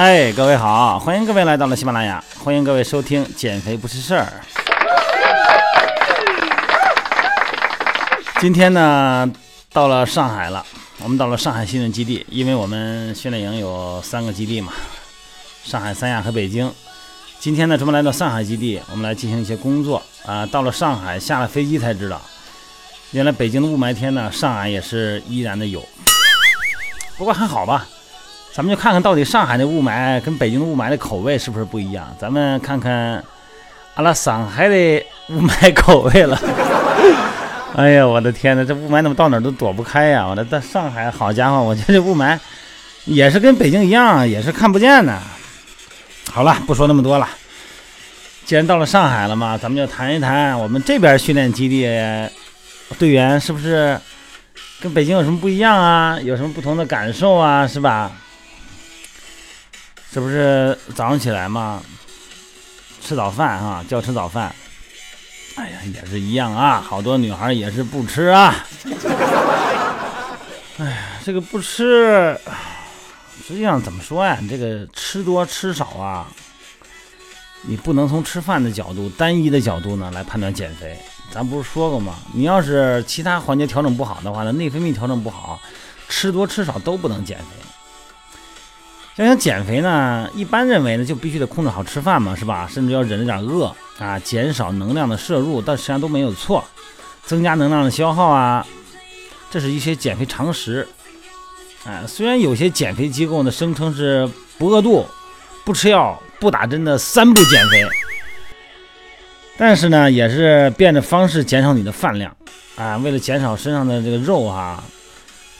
[0.00, 4.32] 哎，各位好，欢迎各位来到了喜马拉雅，欢迎各位收听《减肥不是事儿》。
[8.40, 9.28] 今天呢，
[9.72, 10.64] 到了上海了，
[11.02, 14.72] 我们到了上海训练基地，因为我们训练营有三个基地嘛，
[15.64, 16.72] 上海、三亚和北京。
[17.40, 20.46] 今天呢，专门来到上海基地，我们来进行一些工作啊。
[20.46, 22.22] 到了上海，下了飞机才知道，
[23.10, 25.84] 原来北京的雾霾天呢，上海也是依然的有。
[27.16, 27.84] 不过还好吧。
[28.58, 32.12] 咱们就看看到底上海的雾霾跟北京的雾霾的口味是不是不一样？
[32.18, 33.22] 咱们看看
[33.94, 34.74] 阿拉上海的
[35.28, 36.36] 雾霾口味了。
[37.76, 40.26] 哎呀，我的天哪，这雾霾怎么到哪都躲不开呀！
[40.26, 42.36] 我的在上海，好家伙，我觉得这雾霾
[43.04, 45.16] 也是跟北京一样，也是看不见的。
[46.32, 47.28] 好了，不说那么多了。
[48.44, 51.84] 既然到了上海了嘛，咱们就谈一谈我们这边训练基地
[52.98, 53.96] 队员是不是
[54.80, 56.18] 跟北京有什么不一样啊？
[56.20, 57.64] 有什么不同的感受啊？
[57.64, 58.10] 是吧？
[60.10, 61.82] 这不是早上起来嘛，
[63.02, 64.54] 吃早饭啊，叫吃早饭。
[65.56, 68.54] 哎呀，也是一样啊，好多女孩也是不吃啊。
[70.78, 72.38] 哎呀，这个不吃，
[73.46, 74.38] 实际上怎么说呀？
[74.48, 76.26] 这个吃多吃少啊，
[77.62, 80.98] 你不能从吃饭的角度、单一的角度呢来判断减肥。
[81.30, 82.14] 咱不是说过吗？
[82.32, 85.60] 你要是其他环节调整不好的话呢，内分泌调整不好，
[86.08, 87.44] 吃多吃少都不能减肥。
[89.24, 92.68] 要想减肥呢，一般认为呢，就必须得控制好吃饭嘛，是吧？
[92.70, 96.64] 甚至要忍着点饿啊，减少能量的摄入，但实际上都没有错。
[97.24, 98.64] 增加能量的消耗啊，
[99.50, 100.86] 这是一些减肥常识。
[101.84, 105.04] 哎，虽然有些减肥机构呢声称是不饿肚、
[105.64, 107.84] 不吃药、不打针的三步减肥，
[109.56, 112.34] 但是呢，也是变着方式减少你的饭量
[112.76, 112.96] 啊。
[112.98, 114.82] 为了减少身上的这个肉哈，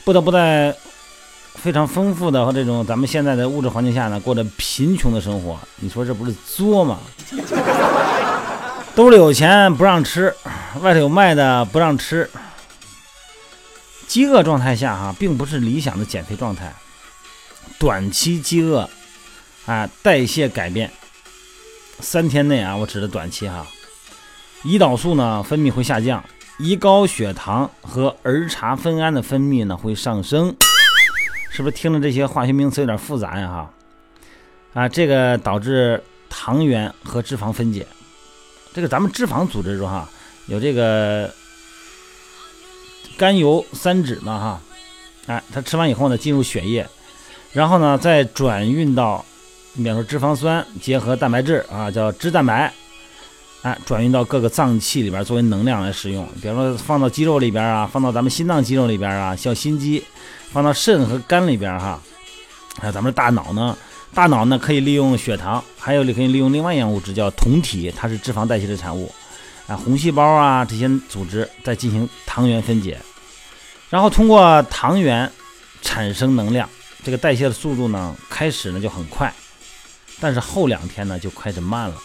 [0.05, 0.73] 不得不在。
[1.55, 6.99] 非常丰富的和这种咱们现在的物质环境下呢，过着贫穷的生活，你说这不是作吗？
[8.95, 10.33] 兜里有钱不让吃，
[10.81, 12.29] 外头有卖的不让吃，
[14.07, 16.73] 饥饿状态下哈，并不是理想的减肥状态。
[17.77, 18.89] 短期饥饿
[19.65, 20.91] 啊，代谢改变，
[21.99, 23.65] 三天内啊，我指的短期哈，
[24.63, 26.21] 胰岛素呢分泌会下降，
[26.59, 30.53] 胰高血糖和儿茶酚胺的分泌呢会上升。
[31.49, 33.47] 是不是听着这些化学名词有点复杂呀？
[33.47, 33.73] 哈，
[34.81, 37.85] 啊，这个导致糖原和脂肪分解。
[38.71, 40.07] 这个咱们脂肪组织中哈
[40.45, 41.33] 有这个
[43.17, 44.61] 甘油三酯嘛哈，
[45.25, 46.87] 哎，它吃完以后呢进入血液，
[47.51, 49.25] 然后呢再转运到，
[49.73, 52.71] 你比方说脂肪酸结合蛋白质啊叫脂蛋白，
[53.61, 56.27] 哎，转运到各个脏器里边作为能量来使用。
[56.41, 60.03] 比方说放到肌肉里边啊，放到咱们心脏肌肉里边啊，像心肌。
[60.51, 62.01] 放到肾和肝里边哈，
[62.79, 63.77] 还有咱们的大脑呢。
[64.15, 69.13] 大脑呢可以利用血糖，还有可以利用另外一样物质叫酮体，它是脂肪代谢的产物。
[69.67, 72.97] 啊，红细胞啊这些组织在进行糖原分解，
[73.91, 75.31] 然后通过糖原
[75.83, 76.67] 产生能量。
[77.03, 79.31] 这个代谢的速度呢开始呢就很快，
[80.19, 81.95] 但是后两天呢就开始慢了。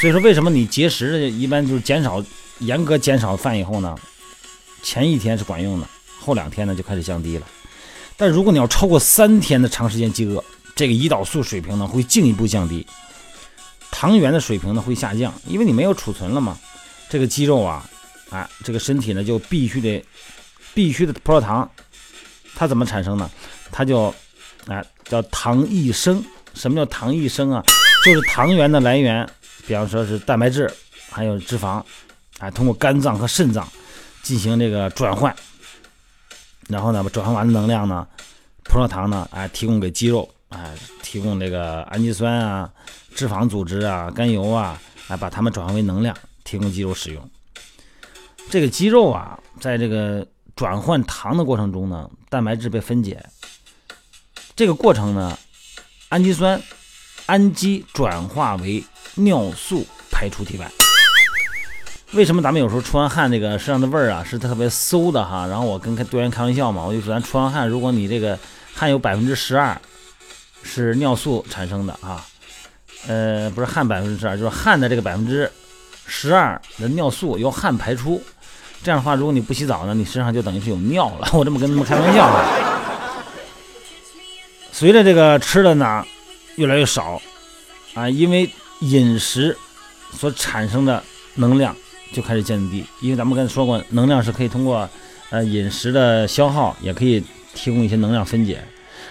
[0.00, 2.24] 所以说为什么你节食一般就是减少
[2.60, 3.96] 严格减少饭以后呢，
[4.82, 5.86] 前一天是管用的。
[6.20, 7.46] 后两天呢就开始降低了，
[8.16, 10.44] 但如果你要超过三天的长时间饥饿，
[10.76, 12.86] 这个胰岛素水平呢会进一步降低，
[13.90, 16.58] 糖原的水平呢会下降，因为你没有储存了嘛。
[17.08, 17.88] 这个肌肉啊，
[18.30, 20.04] 啊，这个身体呢就必须得
[20.74, 21.70] 必须的葡萄糖，
[22.54, 23.30] 它怎么产生呢？
[23.72, 24.14] 它就
[24.66, 26.22] 啊叫糖异生。
[26.54, 27.64] 什么叫糖异生啊？
[28.04, 29.28] 就是糖原的来源，
[29.68, 30.72] 比方说是蛋白质，
[31.10, 31.84] 还有脂肪，
[32.38, 33.68] 啊，通过肝脏和肾脏
[34.22, 35.34] 进行这个转换。
[36.68, 38.08] 然后呢，把转换完的能量呢，
[38.64, 42.70] 葡萄糖呢，哎，提供给肌肉，哎，提供这个氨基酸啊、
[43.14, 47.30] 脂肪组织啊、甘油啊，啊把它们转化为能量，提供肌肉使用。
[48.48, 50.26] 这个肌肉啊，在这个
[50.56, 53.22] 转换糖的过程中呢，蛋白质被分解，
[54.56, 55.38] 这个过程呢，
[56.08, 56.58] 氨基酸、
[57.28, 58.82] 氨基转化为
[59.16, 60.66] 尿素排出体外。
[62.12, 65.46] 为什么咱们有时候出完汗，这个身上的味儿啊是特别馊的哈？
[65.46, 68.38] 然后我跟队员开玩笑嘛，我就说咱出完汗，如果你这个
[68.74, 69.78] 汗有百分之十二
[70.62, 72.24] 是尿素产生的啊，
[73.06, 75.52] 呃，不是汗百分之十二，就是汗的这个百分之
[76.06, 78.22] 十二的尿素由汗排出。
[78.82, 81.28] 这样的话，如果你不洗澡呢，你身上就等于是有尿了。
[81.34, 82.48] 我这么跟他们开玩笑啊。
[84.72, 86.02] 随着这个吃的呢
[86.58, 87.22] 越来越少
[87.94, 88.50] 啊，因为
[88.80, 89.56] 饮食
[90.12, 91.02] 所产生的
[91.36, 91.74] 能量。
[92.10, 94.88] 就开始降低，因为咱们刚才说过，能量是可以通过
[95.28, 97.22] 呃饮食的消耗，也可以
[97.52, 98.64] 提供一些能量分解。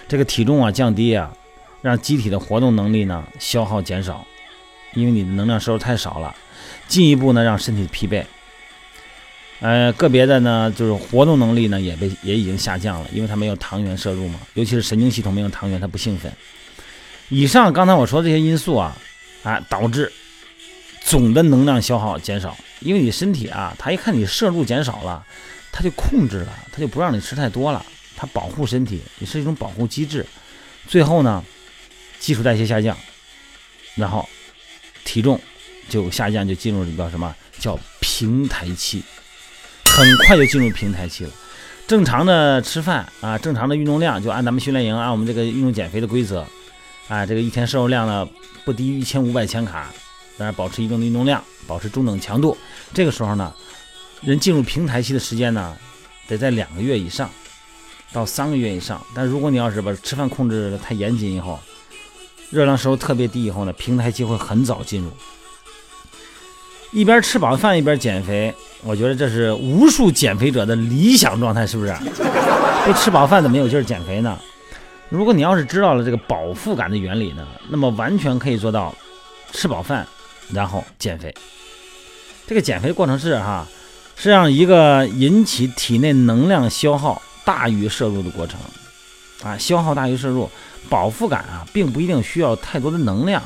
[0.08, 1.32] 这个体重啊降低啊，
[1.80, 4.26] 让机体的活动能力呢消耗减少，
[4.94, 6.34] 因为你的能量摄入太少了，
[6.88, 8.24] 进一步呢让身体疲惫。
[9.60, 16.32] 呃，个别的呢就是活动能力呢也被也已经下降了，因为它没有糖原摄入嘛，尤其是神经系统没有糖原，它不兴奋。
[17.28, 18.96] 以上刚才我说这些因素啊，
[19.42, 20.10] 啊导致
[21.02, 25.24] 总的能量消耗减少，因为你身体啊，它一看你摄入减少了，
[25.70, 27.84] 它就控制了，它就不让你吃太多了，
[28.16, 30.24] 它保护身体也是一种保护机制。
[30.86, 31.44] 最后呢，
[32.18, 32.96] 基础代谢下降，
[33.94, 34.26] 然后
[35.04, 35.38] 体重
[35.88, 39.02] 就下降，就进入一个什么叫平台期。
[39.84, 41.30] 很快就进入平台期了。
[41.86, 46.46] 正常的吃饭啊，正常的运动量，就按咱们训练营按我们这个运动减肥的规则，
[47.08, 48.28] 啊，这个一天摄入量呢
[48.64, 49.90] 不低于一千五百千卡，
[50.36, 52.56] 当然保持一定的运动量，保持中等强度。
[52.92, 53.52] 这个时候呢，
[54.20, 55.76] 人进入平台期的时间呢，
[56.26, 57.30] 得在两个月以上
[58.12, 59.00] 到三个月以上。
[59.14, 61.58] 但如果你要是把吃饭控制的太严谨以后，
[62.50, 65.10] 热量摄入特别低以后呢，平台期会很早进入。
[66.92, 68.54] 一边吃饱饭一边减肥。
[68.82, 71.92] 我觉得这是无数减肥者的理想状态，是不是？
[72.86, 74.38] 不吃饱饭怎么有劲儿减肥呢？
[75.10, 78.94] 如果你要是知道了这个饱腹感的原理呢，那么完全可以做到
[79.52, 80.06] 吃饱饭
[80.52, 81.34] 然后减肥。
[82.46, 83.66] 这个减肥过程是哈，
[84.16, 88.58] 是让一个引起体内能量消耗大于摄入的过程
[89.42, 90.50] 啊，消耗大于摄入，
[90.88, 93.42] 饱腹感啊，并不一定需要太多的能量。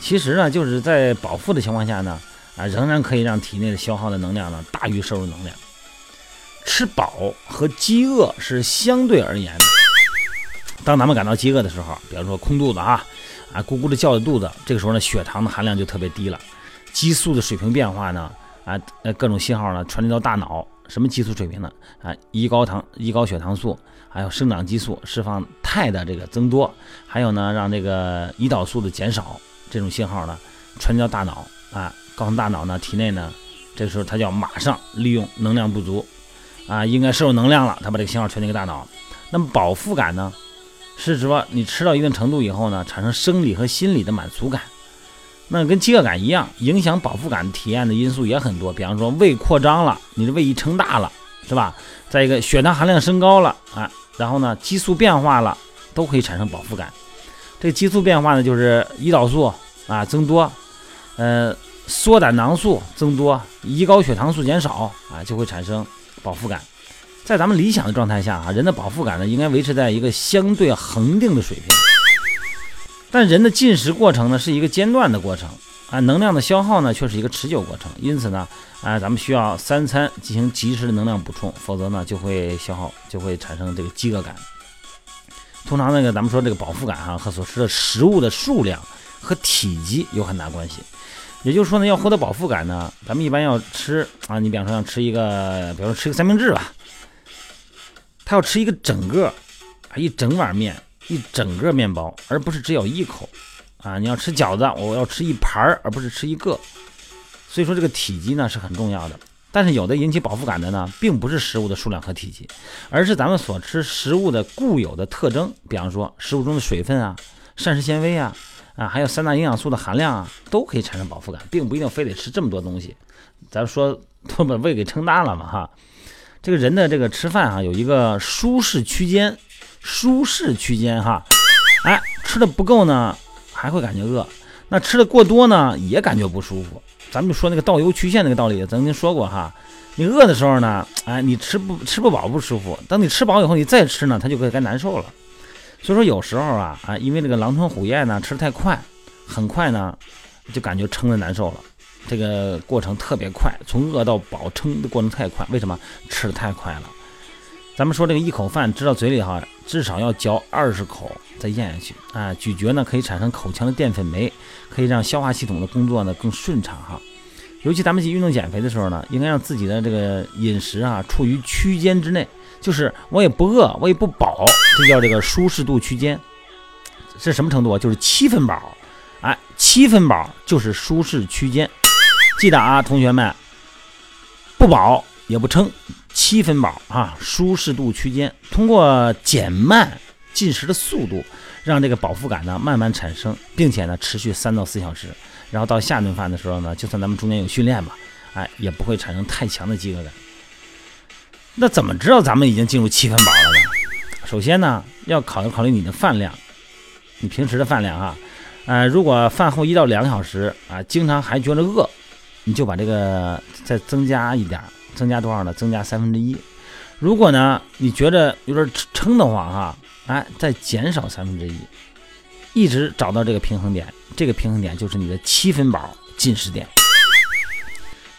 [0.00, 2.20] 其实呢，就是在饱腹的情况下呢。
[2.56, 5.54] 啊，仍然可以让体内的消耗的能量呢大于摄入能量。
[6.64, 9.75] 吃饱和饥饿是相对而言的。
[10.86, 13.04] 当咱们感到饥饿的时候，比方说空肚子啊，
[13.52, 16.38] 啊咕咕的叫着肚子，这个时候呢血糖的含量就特别低了，
[16.92, 18.30] 激素的水平变化呢，
[18.64, 21.68] 啊呃各种信号呢传递到大脑，什么激素水平呢？
[22.00, 23.76] 啊胰高糖、胰高血糖素，
[24.08, 26.72] 还有生长激素释放肽的这个增多，
[27.04, 30.38] 还有呢让这个胰岛素的减少，这种信号呢
[30.78, 31.92] 传递到大脑啊。
[32.14, 33.32] 告诉大脑呢，体内呢，
[33.74, 36.06] 这时候它就要马上利用能量不足，
[36.68, 38.86] 啊，应该摄入能量了，它把这个信号传递给大脑。
[39.30, 40.32] 那么饱腹感呢，
[40.96, 44.62] 是指说你吃到一定程度以后呢，产生生理和心理的满足感。
[45.48, 51.12] 那跟饥饿感一样，影响饱腹感体验的因素也很多，比方说胃扩张了，你的胃一撑大了，
[51.48, 51.74] 是吧？
[52.08, 55.56] 再一个血糖含量升高了啊，然后呢，激素变化了，
[55.94, 56.92] 都可以产生饱腹感。
[57.60, 59.52] 这激素变化呢，就是胰岛素
[59.86, 60.50] 啊增多，
[61.16, 61.54] 呃。
[61.88, 65.86] 缩胆囊素增多，胰高血糖素减少啊，就会产生
[66.20, 66.60] 饱腹感。
[67.26, 71.66] 在咱们理想的状态下啊，人的饱腹感呢应该维持在一个相对恒定的水平。
[73.10, 75.48] 但人的进食过程呢是一个间断的过程
[75.90, 77.90] 啊，能量的消耗呢却是一个持久过程。
[78.00, 78.46] 因此呢，
[78.80, 84.36] 啊，咱们需要三餐进行及时的能量补充，否则呢就会消耗，就会产生这个饥饿感。
[85.66, 88.80] 通常那个咱们说这个饱腹感哈和所吃的食物的数量
[89.20, 90.76] 和体积有很大关系。
[91.42, 96.72] 也就是说呢，要获得饱腹感呢，咱们一般要吃啊，你比方说要吃一个，比如说吃个三明治吧，
[98.26, 99.28] 他要吃一个整个，
[99.88, 100.76] 啊一整碗面，
[101.06, 103.28] 一整个面包，而不是只咬一口
[103.78, 104.00] 啊。
[104.00, 106.58] 你要吃饺子，我要吃一盘儿，而不是吃一个。
[107.48, 109.18] 所以说这个体积呢是很重要的。
[109.52, 112.48] 但是有的引起饱腹感的呢，并不是食物的数量和体积，
[112.90, 117.14] 而是咱们所吃食物的固有的特征，比方说食物中的水分啊、
[117.54, 118.36] 膳食纤维啊。
[118.74, 122.94] 啊，还有三大营养素的含量啊，都可以产生饱腹感，并不一定非得吃这么多东西。
[123.50, 123.98] 咱说
[124.36, 125.70] 都把胃给撑大了嘛哈。
[126.46, 129.36] 这个人的这个吃饭啊，有一个舒适区间，
[129.80, 131.20] 舒适区间哈。
[131.82, 133.18] 哎，吃的不够呢，
[133.52, 134.24] 还会感觉饿；
[134.68, 136.80] 那吃的过多呢，也感觉不舒服。
[137.10, 139.52] 咱们就说那个倒 U 曲线那个道理，曾经说过哈。
[139.96, 145.06] 你饿的时候呢，哎，你吃不吃不饱不舒服；等你吃饱以后，你再吃呢，它就该该难受了。
[145.82, 148.80] 所以说有时候啊啊，因为这个狼吞虎咽呢，吃的太快，
[149.26, 149.98] 很快呢，
[150.52, 151.56] 就感觉撑的难受了。
[152.08, 155.46] 这个过程特别快，从饿到饱撑的过程太快。
[155.50, 155.78] 为什么？
[156.08, 156.82] 吃的太快了。
[157.76, 162.32] 咱们说这个一口饭吃到嘴里哈，至少要嚼二十口再咽下去啊。
[162.34, 164.32] 咀嚼呢可以产生口腔的淀粉酶，
[164.70, 166.98] 可以让消化系统的工作呢更顺畅哈。
[167.62, 172.26] 尤其咱们去运动减肥的时候呢，应该让自己的这个饮食啊处于区间之内。
[172.60, 174.44] 就是我也不饿，我也不饱，
[174.78, 176.18] 这叫这个舒适度区间。
[177.18, 177.78] 是什么程度啊？
[177.78, 178.74] 就是七分饱，
[179.20, 181.68] 哎，七分饱就是舒适区间。
[182.38, 183.34] 记得啊，同学们，
[184.58, 185.70] 不饱也不撑，
[186.12, 188.32] 七分饱啊，舒适度区间。
[188.50, 189.98] 通过减慢
[190.34, 191.24] 进食的速度，
[191.64, 195.08] 让这个饱腹感呢慢慢产生，并且呢持续三到四小时。
[195.50, 197.96] 然后到下顿饭的时候呢，就算咱们中间有训练吧，
[198.34, 200.12] 哎，也不会产生太强的饥饿感。
[201.54, 203.58] 那怎么知道咱们已经进入七分饱了呢？
[204.26, 206.34] 首先呢，要考虑考虑你的饭量，
[207.20, 208.14] 你平时的饭量啊，
[208.66, 211.88] 呃，如果饭后一到两个小时啊，经常还觉得饿，
[212.48, 214.60] 你就把这个再增加一点，
[214.94, 215.52] 增加多少呢？
[215.52, 216.36] 增加三分之一。
[217.00, 219.76] 如果呢，你觉得有点撑的话哈，
[220.06, 221.58] 哎，再减少三分之一，
[222.54, 226.66] 一直找到这个平衡点，这个平衡点就是你的七分饱进食点。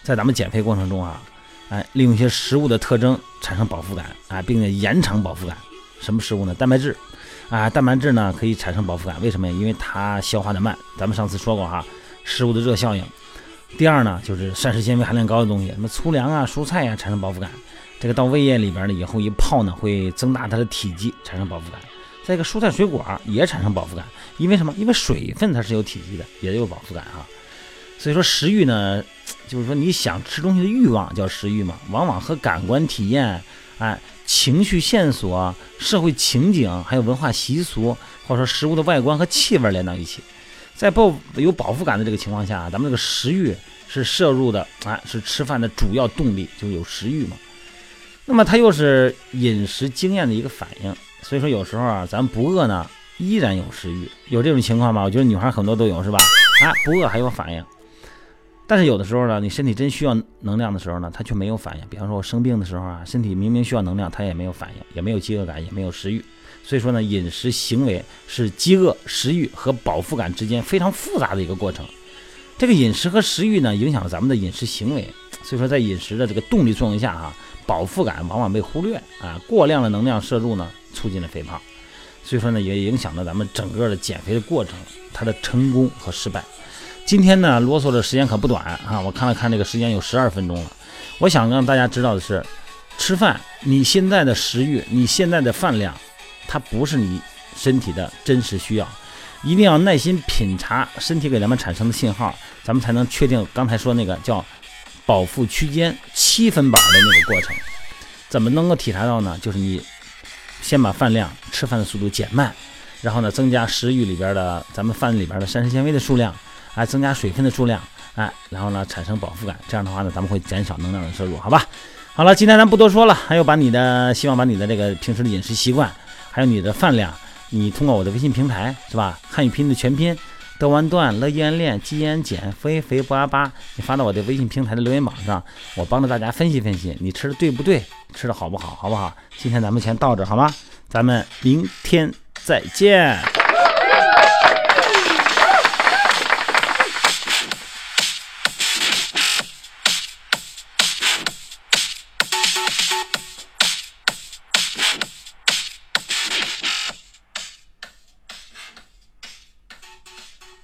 [0.03, 1.21] 在咱们减肥过程中啊，
[1.69, 5.57] 哎，利用一些食物的特征产生饱腹感啊，并且延长饱腹感。
[6.01, 6.53] 什么食物呢？
[6.53, 6.95] 蛋白质
[7.49, 9.53] 啊，蛋白质呢可以产生饱腹感，为什么呀？
[9.53, 10.77] 因为它消化的慢。
[10.99, 11.83] 咱们上次说过哈，
[12.23, 13.03] 食物的热效应。
[13.75, 17.49] 第二呢，就是膳食纤维含量高的东西，什么粗粮啊、蔬菜呀，产生饱腹感。
[17.99, 21.79] 这个到胃液里边呢，以后一泡呢，会增大它的体积，产生饱腹感。
[22.23, 24.05] 再一个，蔬菜水果也产生饱腹感，
[24.37, 24.73] 因为什么？
[24.77, 27.25] 因为水分它是有体积的，也有饱腹感啊。
[27.97, 29.03] 所以说食欲呢，
[29.47, 33.41] 就是说你想吃东西的欲望叫食欲嘛，往往和感官体验、
[33.79, 37.95] 哎情绪线索、社会情景，还有文化习俗，
[38.27, 40.21] 或者说食物的外观和气味连到一起。
[40.77, 43.51] 在不有饱腹感的这个情况下，咱们这个食欲
[43.87, 47.35] 是摄入的，啊，是吃饭的主要动力，就是有食欲嘛。
[48.25, 55.01] 那么它又是饮食经验的一个反应，所以说有时候啊，咱不饿呢，依然有食欲，有这种情况吗？
[55.01, 56.19] 我觉得女孩很多都有，是吧？
[56.61, 57.63] 啊，不饿还有反应，
[58.67, 61.83] 但是有的时候呢，你身体真需要能量的时候呢，它却没有反应。
[61.89, 66.23] 比方说我生病的时候啊，身体明明需要能量，它也没有反应，也没有饥饿感，也没有食欲。
[66.67, 71.85] 所以说呢，饮食行为是饥饿、食欲和饱腹感之间非常复杂的一个过程。
[72.57, 75.07] 这个饮食和食欲呢，影响了咱们的饮食行为。
[75.43, 77.33] 所以说，在饮食的这个动力作用下啊。
[77.65, 81.59] 饱腹感往往被忽略啊，过量的能量摄入呢，促进了肥胖，
[82.23, 84.73] 所以说呢，也影响了咱们整个的减肥的过程，
[85.11, 86.41] 它的成功和失败。
[87.05, 90.71] 今天呢，啰嗦的时间可不短啊，我看了看这个时间有十二分钟了。
[91.19, 92.41] 我想让大家知道的是，
[92.97, 95.93] 吃饭，你现在的食欲，你现在的饭量，
[96.47, 97.21] 它不是你
[97.55, 98.87] 身体的真实需要，
[99.43, 104.43] 一定要耐心品察身体给咱们产生的信号，咱们才能确定刚才说那个叫。
[105.07, 107.55] 饱腹区间七分饱的那个过程，
[108.27, 109.39] 怎么能够体察到呢？
[109.41, 109.81] 就是你
[110.61, 112.53] 先把饭量、吃饭的速度减慢，
[113.01, 116.35] 然后呢，增加食欲里边的咱们饭里边的膳食纤维的数量，
[116.75, 117.81] 哎，增加水分的数量，
[118.15, 119.57] 哎，然后呢，产生饱腹感。
[119.69, 121.65] 这样的话呢，咱们会减少能量的摄入，好吧？
[122.13, 125.89] 好了，今天咱不多说了，还有把你的希望把你的这个平时的饮食习惯，
[126.37, 127.11] 还有你的饭量，
[127.49, 129.19] 你通过我的微信平台是吧？
[129.27, 130.15] 汉语拼音的全拼。
[130.59, 139.11] 德完段，乐言练，鸡言减，肥肥不阿巴，你发到我的微信平台的留言板上，我帮着大家分析分析，你吃的对不对，吃的好不好，好不好？
[139.35, 140.53] 今天咱们先到这好吗？
[140.87, 142.13] 咱们明天
[142.43, 143.17] 再见。